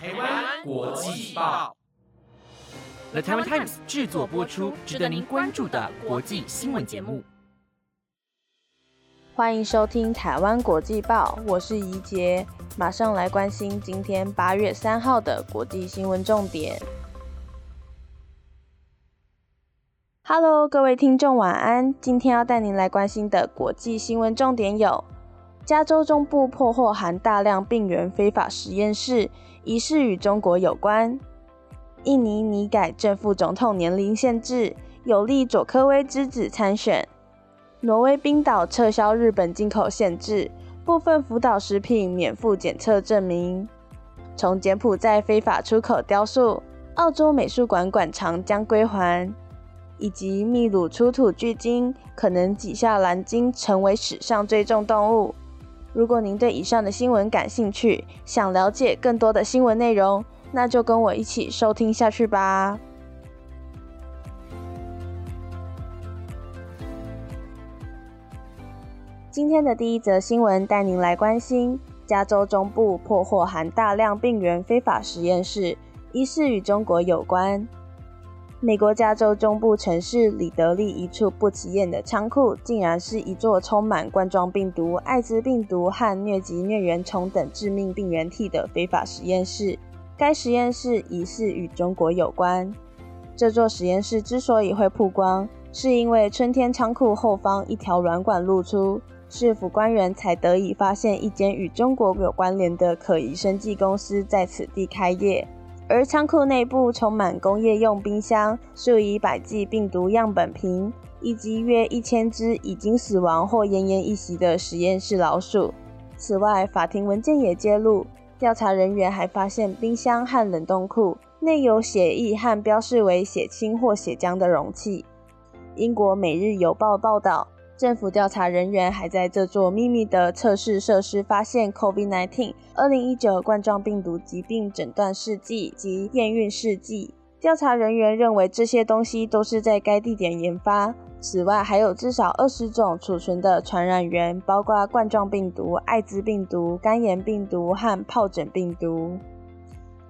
[0.00, 1.74] 台湾国际报
[3.10, 7.20] ，The Taiwan Times 制作播出，值得您关注的国际新闻节目。
[9.34, 16.80] 欢迎收听台湾国际报，我是怡杰，马上来关心今天八月三号的国际新闻重点。
[20.22, 21.92] Hello，各位听众，晚安。
[22.00, 25.02] 今天要带您来关心的国际新闻重点有：
[25.68, 29.28] 加州中部破获含大量病原非法实验室，
[29.64, 31.18] 疑似与中国有关；
[32.04, 37.06] 印尼拟改正副总统年龄限制，有利佐科威之子参选。
[37.80, 40.50] 挪威、冰岛撤销日本进口限制，
[40.86, 43.68] 部分福岛食品免付检测证明。
[44.36, 46.62] 从柬埔寨非法出口雕塑，
[46.94, 49.30] 澳洲美术馆馆藏将归还，
[49.98, 55.34] 以及秘鲁出土巨鲸可能挤下蓝鲸，成为史上最重动物。
[55.92, 62.78] 如果您对以上的新闻感兴趣，想了解更多的新闻内容，那就跟我一起收听下去吧。
[69.30, 75.78] 今天的第一则新闻带您来关心：加州中部破获含大量病原非法实验室，
[76.12, 77.66] 疑似与中国有关。
[78.60, 89.78] 美国加州中部城市里德利一处不起眼的仓库，竟然是一座充满冠状病毒、艾滋病毒和疟疾疟原虫等致命病原体的非法实验室。
[90.16, 92.74] 该实验室疑似与中国有关。
[93.36, 99.00] 这座实验室之所以会曝光，是因为春天仓库后方一条软管露出。
[99.28, 105.46] 市府官员才得以发现一间与中国有关联的可疑生技公司在此地开业，
[105.90, 115.72] 而仓库内部充满工业用冰箱、数以百计病毒样本瓶，以及约一千只已经死亡或奄奄一息的实验室老鼠。
[116.18, 118.06] 此外，法庭文件也揭露，
[118.38, 125.06] 调查人员还发现冰箱和冷冻库内有血液和标示为血清或血浆的容器。
[125.74, 127.48] 英国《每日邮报》报道。
[127.78, 137.14] 政府调查人员还在这座秘密的测试设施发现 COVID-19 二零一九冠状病毒疾病诊断试剂及验孕试剂。
[137.38, 140.92] 调查人员认为这些东西都是在该地点研发。
[141.20, 149.16] 此外，还有至少二十种储存的传染源，包括冠状病毒、艾滋病毒、肝炎病毒和疱疹病毒。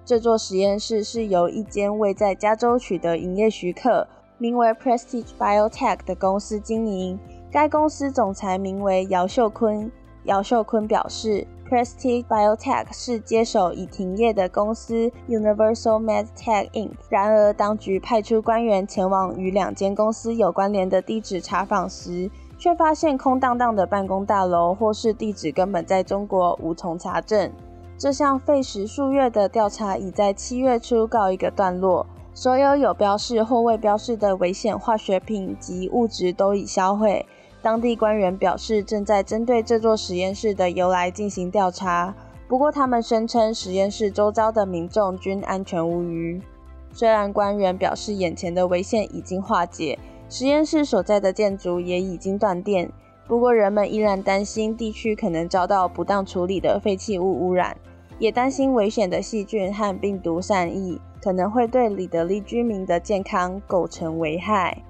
[0.03, 4.07] 这座实验室是由一间未在加州取得营业许可、
[4.39, 7.19] 名为 Prestige Biotech 的公司经营。
[7.51, 9.91] 该公司总裁名为姚秀坤。
[10.25, 16.91] 姚秀坤表示，Prestige Biotech 是接手已停业的公司 Universal MedTech Inc。
[17.09, 22.29] 然而，当局派出官员前往与两间公司有关联的地址查访时，
[22.59, 27.51] 却发现空荡荡的办公大楼，或是地址根本在中国无从查证。
[27.97, 37.25] 这项费时数月的调查已在七月初告一个段落，所有有标示或未标示的危险化学品及物质都已销毁。
[37.61, 42.15] 当地官员表示，正在针对这座实验室的由来进行调查。
[42.47, 46.41] 不过，他们声称实验室周遭的民众均安全无虞。
[46.91, 49.99] 虽然官员表示眼前的危险已经化解，
[50.29, 52.91] 实验室所在的建筑也已经断电，
[53.27, 57.77] 不过人们依然担心地区可能遭到不当处理的废弃物污染，
[58.17, 64.81] 也担心危险的细菌和病毒散逸可能会对里德利居民的健康构成危害。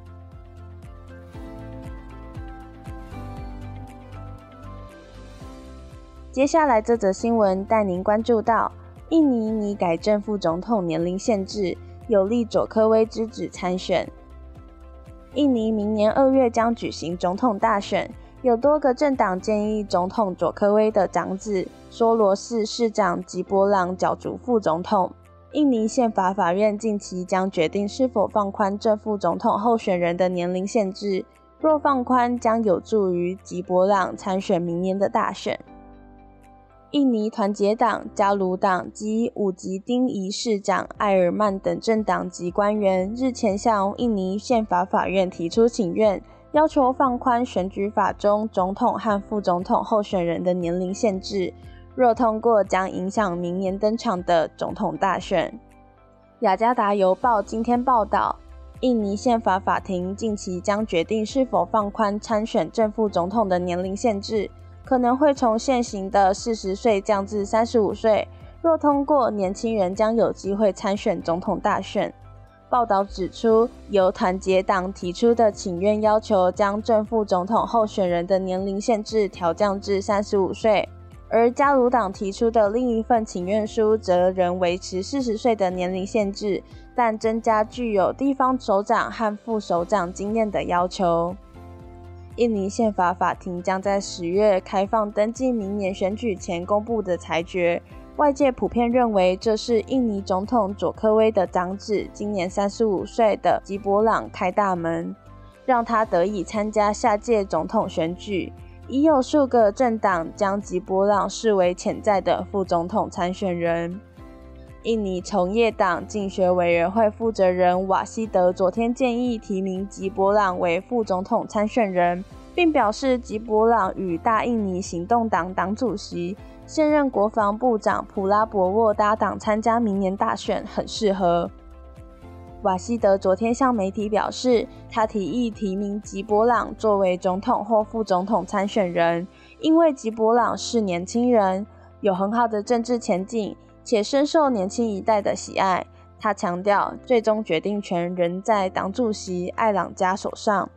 [6.40, 8.72] 接下来这则新闻带您关注到：
[9.10, 11.78] 印尼拟改正副总统年龄限制，
[12.08, 14.10] 有利佐科威之子参选。
[15.34, 18.10] 印尼明年二月将举行总统大选，
[18.42, 25.12] 有多个政党建议总统佐科威的长子梭罗市市长吉波朗角逐副总统。
[25.52, 31.26] 印尼宪法法院近期将决定是否放宽正副总统候选人的年龄限制，
[31.60, 35.60] 若放宽，将有助于吉波朗参选明年的大选。
[36.92, 46.20] 印尼团结党、加鲁党及五级丁仪市长艾尔曼等政党及官员日前向印尼宪法法院提出请愿，
[46.52, 51.54] 要求放宽选举法中总统和副总统候选人的年龄限制。
[51.94, 55.60] 若通过，将影响明年登场的总统大选。
[56.40, 58.36] 雅加达邮报今天报道，
[58.80, 64.50] 印尼宪法法庭近期将决定是否放宽参选正副总统的年龄限制。
[64.90, 68.28] 可能会从现行的四十岁降至三十五岁。
[68.60, 72.12] 若通过，年轻人将有机会参选总统大选。
[72.72, 80.90] 报道指出，由团结党提出的请愿要求将正副总统候选人的年龄限制调降至三十五岁。
[81.30, 86.64] 而加鲁党提出的另一份请愿书则仍维持四十岁的年龄限制，
[86.96, 91.36] 但增加具有地方首长和副首长经验的要求。
[92.40, 97.82] 印尼宪法法庭将在十月开放登记明年选举前公布的裁决。
[98.16, 105.14] 外界普遍认为这是印尼总统佐科威的长子，今年三十五岁的吉伯朗开大门，
[105.66, 108.54] 让他得以参加下届总统选举。
[108.88, 114.00] 已有数个政党将吉伯朗视为潜在的副总统参选人。
[114.84, 122.24] 印尼从业党竞选委员会负责人瓦西德昨天建议提名吉伯朗为副总统参选人，
[122.56, 126.38] 并表示吉伯朗与大印尼行动党党主席。
[126.66, 131.52] 现任国防部长普拉博沃搭档参加明年大选很适合。
[132.62, 139.28] 瓦西德昨天向媒体表示，他提议提名吉伯朗作为总统或副总统参选人，
[139.60, 141.68] 因为吉伯朗是年轻人，
[142.00, 143.56] 有很好的政治前景，
[143.90, 145.84] 且深受年轻一代的喜爱。
[146.20, 150.70] 他强调，最终决定权仍在党主席艾朗加手上。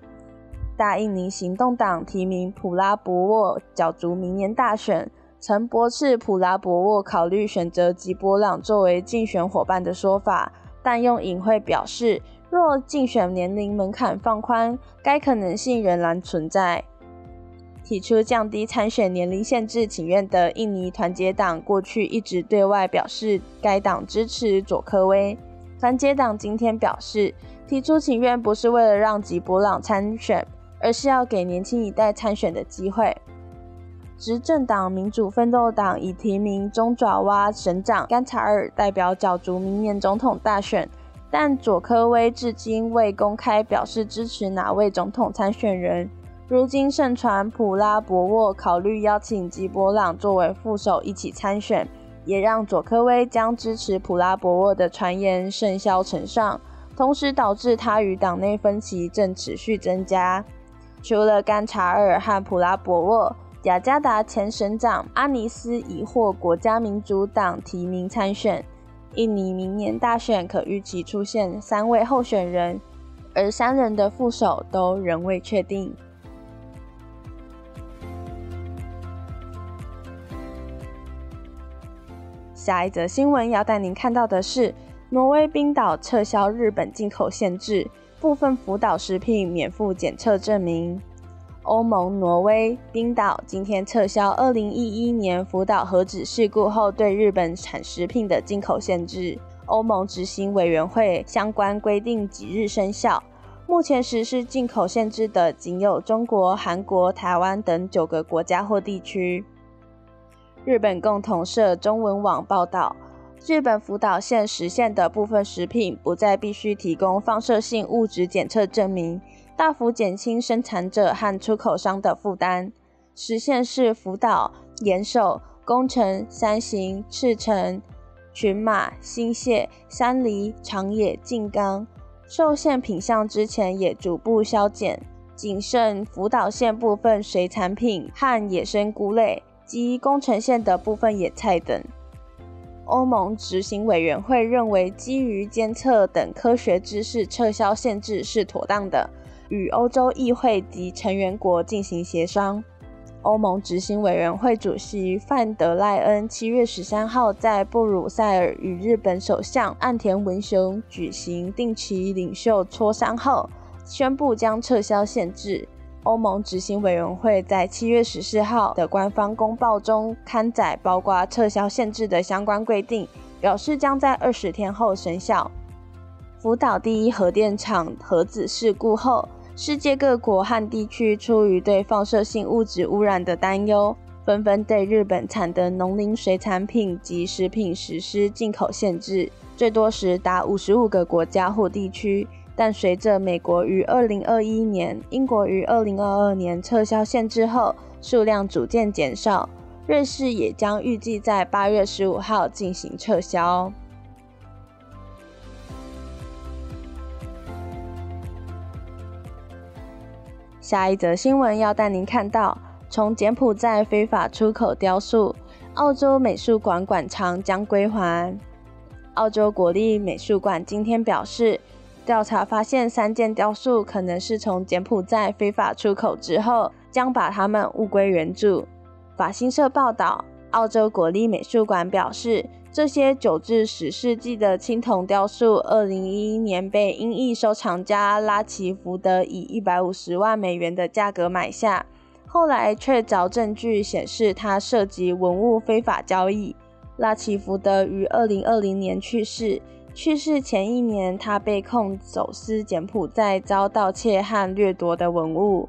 [0.79, 5.11] 大印尼行动党提名普拉博沃角逐明年大选。
[5.39, 10.51] 曾驳斥普拉博沃考虑选择吉波朗作为竞选伙伴的说法，
[10.83, 16.83] 但用隐晦表示，若竞选年龄门槛放宽，该可能性仍然存在。
[17.93, 25.37] 提出降低参选年龄限制请愿的印尼团结党过去一直对外表示，该党支持佐科威。
[25.79, 27.35] 团结党今天表示，
[27.69, 30.43] 提出请愿不是为了让吉布朗参选，
[30.81, 33.15] 而是要给年轻一代参选的机会。
[34.17, 40.89] 执政党民主奋斗党已提名中爪哇省长甘查尔代表角逐明年总统大选，
[41.31, 46.09] 但佐科威至今未公开表示支持哪位总统参选人。
[46.53, 51.89] 如今盛传普拉博沃考虑邀请吉博朗作为副手一起参选，
[52.27, 56.61] 也让佐科威将支持普拉博沃的传言甚嚣尘上，
[56.95, 60.45] 同时导致他与党内分歧正持续增加。
[61.03, 63.35] 除了甘查尔和普拉博沃。
[63.63, 68.63] 雅加达前省长阿尼斯已获国家民主党提名参选。
[69.15, 72.79] 印尼明年大选可预期出现三位候选人，
[73.35, 75.95] 而三人的副手都仍未确定。
[82.65, 84.73] 下一则新闻要带您看到的是：
[85.11, 91.03] 挪威冰岛撤销日本进口限制，部分福岛食品免付检测证明。
[91.65, 99.37] 欧盟、挪威、冰岛今天撤销2011年福岛核子事故后对日本产食品的进口限制。
[99.67, 103.21] 欧盟执行委员会相关规定即日生效。
[103.67, 109.45] 目前实施进口限制的仅有中国、韩国、台湾等九个国家或地区。
[110.65, 112.95] 日本共同社中文网报道，
[113.45, 119.21] 日本福岛县实现的部分食品不再必须提供放射性物质检测证明。
[119.57, 122.73] 大幅减轻生产者和出口商的负担。
[123.17, 124.53] 实现是福岛、
[124.85, 127.83] 岩手、宫城、山形、赤城、
[128.33, 131.85] 群马、新泻、山梨、长野、静冈
[132.27, 135.01] 受限品项之前也逐步削减，
[135.35, 141.83] 仅剩福岛县部分水产品和野生菇类及宫城县的部分野菜等。
[142.85, 149.09] 欧盟执行委员会认为，基于监测等科学知识撤销限制是妥当的。
[149.49, 152.63] 与欧洲议会及成员国进行协商。
[153.23, 163.49] 欧盟执行委员会主席范德赖恩七月十三号在布鲁塞尔与日本首相岸田文雄举行定期领袖磋商后，
[163.87, 165.67] 宣布将撤销限制。
[166.05, 173.07] 欧盟执行委员会在七月十四号的官方公报中刊载包括撤销限制的相关规定，
[173.41, 175.51] 表示将在二十天后生效。
[176.39, 179.29] 福岛第一核电厂核子事故后。
[179.55, 183.95] 世界各国和地区出于对放射性物质污染的担忧，
[184.25, 192.27] 纷纷对日本产的农林水产品及食品实施进口限制，最多时达五十五个国家或地区。
[192.55, 199.49] 但随着美国于二零二一年、英国于二零二二年撤销限制后，数量逐渐减少。
[199.87, 203.73] 瑞士也将预计在八月十五号进行撤销。
[210.61, 212.57] 下一则新闻要带您看到：
[212.89, 215.35] 从柬埔寨非法出口雕塑，
[215.75, 218.39] 澳洲美术馆馆藏将归还。
[219.15, 221.61] 澳洲国立美术馆今天表示，
[222.05, 228.67] 调查发现三件雕塑可能是从柬埔寨非法出口之后，将把它们物归原主。
[229.17, 241.87] 法新社报道，澳洲国立美术馆表示，这些九至十世纪的青铜雕塑，二零一一年被英裔收藏家拉奇福德以一百五十万美元的价格买下，
[242.27, 246.57] 后来却找证据显示他涉及文物非法交易。
[246.97, 249.63] 拉奇福德于二零二零年去世。
[249.95, 255.69] 去世前一年，他被控走私柬埔寨遭盗窃和掠夺的文物。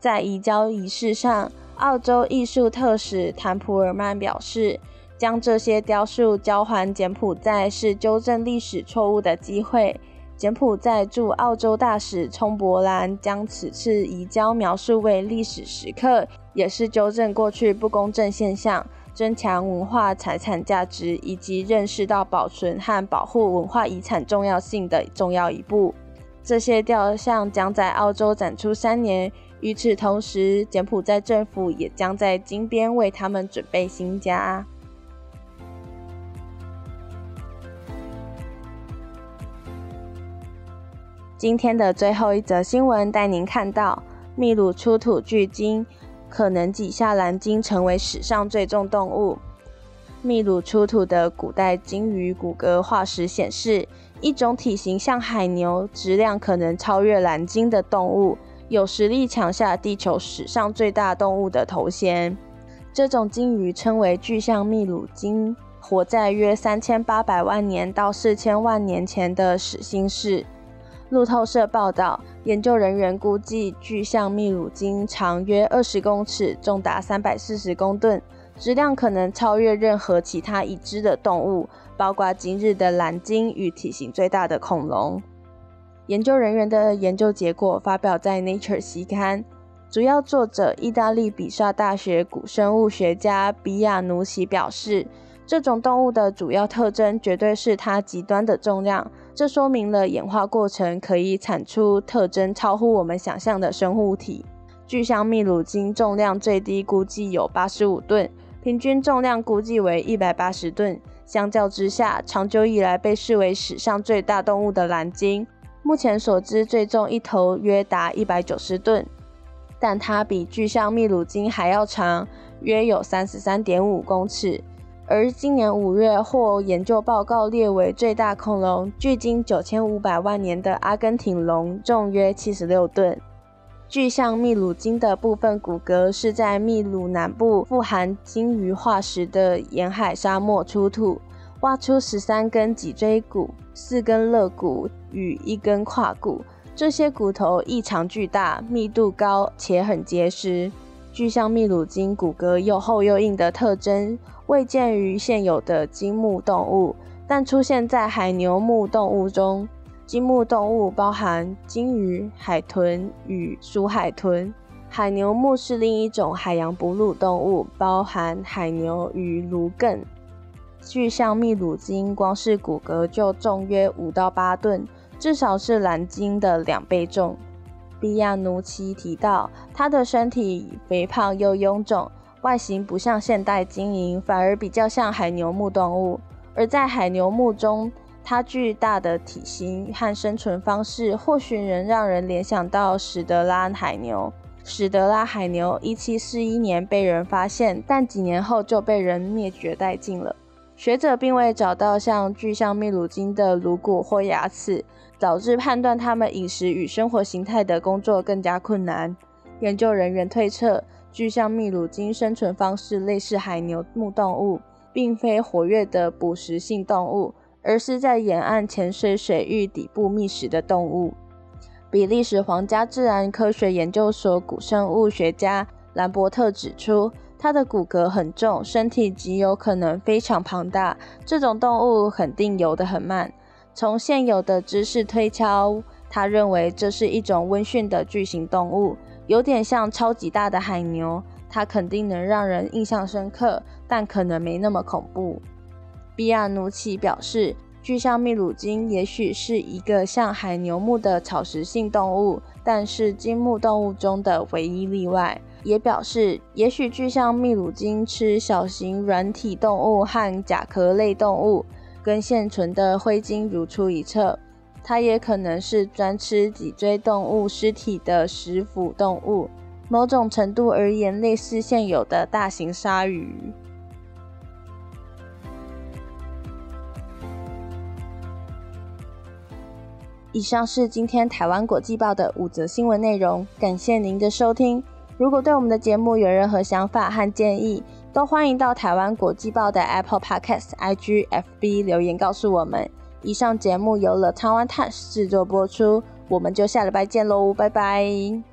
[0.00, 4.80] 在移交仪式上，澳洲艺术特使坦普尔曼表示，
[5.18, 10.00] 将这些雕塑交还柬埔寨是纠正历史错误的机会。
[10.36, 18.86] 柬埔寨驻澳洲大使冲伯兰将此次移交描述为历史时刻，也是纠正过去不公正现象。
[19.18, 25.92] 增强文化财产价值，以及认识到保存和保护文化遗产重要性的重要一步。
[26.40, 29.32] 这些雕像将在澳洲展出三年。
[29.58, 34.64] 与此同时，柬埔寨政府也将在金边为他们准备新家。
[41.36, 44.00] 今天的最后一则新闻带您看到
[44.36, 45.84] 秘鲁出土巨鲸。
[46.28, 49.38] 可能挤下蓝鲸成为史上最重动物。
[50.20, 53.86] 秘鲁出土的古代鲸鱼骨骼化石显示，
[54.20, 58.36] 一种体型像海牛、质量可能超越蓝鲸的动物，
[58.68, 62.36] 有实力抢下地球史上最大动物的头衔。
[62.92, 70.44] 这种鲸鱼称为巨象秘鲁鲸，活在约三千八百万年到四千万年前的始新世。
[71.10, 78.20] 路透社报道，研究人员估计巨象秘鲁鲸长约二十公尺，重达三百四十公吨，
[78.56, 85.22] 质量可能超越任何其他已知的动物，包括今日的蓝鲸与体型最大的恐龙。
[86.08, 89.42] 研究人员的研究结果发表在《Nature》期刊，
[89.90, 95.06] 主要作者意大利比萨大学古生物学家比亚努奇表示，
[95.46, 99.10] 这种动物的主要特征绝对是它极端的重量。
[99.38, 104.44] 这说明了演化过程可以产出特征超乎我们想象的生物体。
[104.84, 108.28] 巨象秘鲁鲸重量最低估计有八十五吨，
[108.60, 111.00] 平均重量估计为一百八十吨。
[111.24, 115.46] 相较之下，长久以来被视为史上最大动物的蓝鲸，
[115.84, 119.06] 目前所知最重一头约达一百九十吨，
[119.78, 122.26] 但它比巨象秘鲁鲸还要长，
[122.62, 124.60] 约有三十三点五公尺。
[125.10, 133.18] 而今年五月获研究报告列为最大恐龙，距今九千五百万年的阿根廷龙重约七十六吨。
[133.88, 141.18] 巨象秘鲁鲸的部分骨骼是在秘鲁南部富含鲸鱼化石的沿海沙漠出土，
[141.60, 146.42] 挖出十三根脊椎骨、四根肋骨与一根胯骨。
[146.76, 150.70] 这些骨头异常巨大，密度高且很结实。
[151.10, 154.18] 巨象秘鲁鲸骨骼又厚又硬的特征。
[154.48, 159.68] 未见于现有的鲸目动物，但出现在海牛目动物中。
[160.06, 164.52] 鲸目动物包含鲸鱼、海豚与鼠海豚。
[164.88, 169.98] 海牛目是另一种海洋哺乳动物，包含海牛与芦艮。
[170.80, 174.88] 巨象秘鲁鲸光是骨骼就重约五到八吨，
[175.18, 177.36] 至少是蓝鲸的两倍重。
[178.00, 182.10] 比亚努奇提到，它的身体肥胖又臃肿。
[182.42, 186.20] 外形不像现代鲸鱼，反而比较像海牛目动物。
[186.54, 187.90] 而在海牛目中，
[188.22, 194.32] 它巨大的体型和生存方式，或许能让人联想到史德拉海牛。
[194.62, 200.36] 史德拉海牛1741年被人发现，但几年后就被人灭绝殆尽了。
[200.76, 204.84] 学者并未找到像巨象秘鲁鲸的颅骨或牙齿，
[205.18, 209.16] 导致判断它们饮食与生活形态的工作更加困难。
[209.58, 210.84] 研究人员推测。
[211.18, 214.60] 巨象秘鲁鲸生存方式类似海牛目动物，
[214.92, 221.12] 并非活跃的捕食性动物，而是在沿岸潜水水域底部觅食的动物。
[221.90, 230.96] 比利时皇家自然科学研究所古生物学家兰伯特指出，它的骨骼很重，身体极有可能非常庞大。
[231.26, 233.32] 这种动物肯定游得很慢。
[233.74, 238.96] 从现有的知识推敲，他认为这是一种温驯的巨型动物。
[239.28, 245.40] 有点像超级大的海牛，它肯定能让人印象深刻，但可能没那么恐怖。
[246.16, 255.40] 比亚努奇表示，巨象秘鲁鲸也许是一个像海牛目的草食性动物，但是鲸目动物中的唯一例外。
[255.62, 261.66] 也表示，也许巨象秘鲁鲸吃小型软体动物和甲壳类动物，
[262.02, 264.38] 跟现存的灰鲸如出一辙。
[264.88, 269.50] 它也可能是专吃脊椎动物尸体的食腐动物，
[269.90, 273.52] 某种程度而言，类似现有的大型鲨鱼。
[280.32, 284.82] 以上是今天台湾国际报的五则新闻内容，感谢您的收听。
[285.18, 292.90] 如果对我们的节目有任何想法和建议，都欢迎到台湾国际报的 Apple Podcast、IG、FB 留言告诉我们。
[293.22, 298.47] 以上节目由乐昌湾探制作播出，我们就下礼拜见喽，拜拜。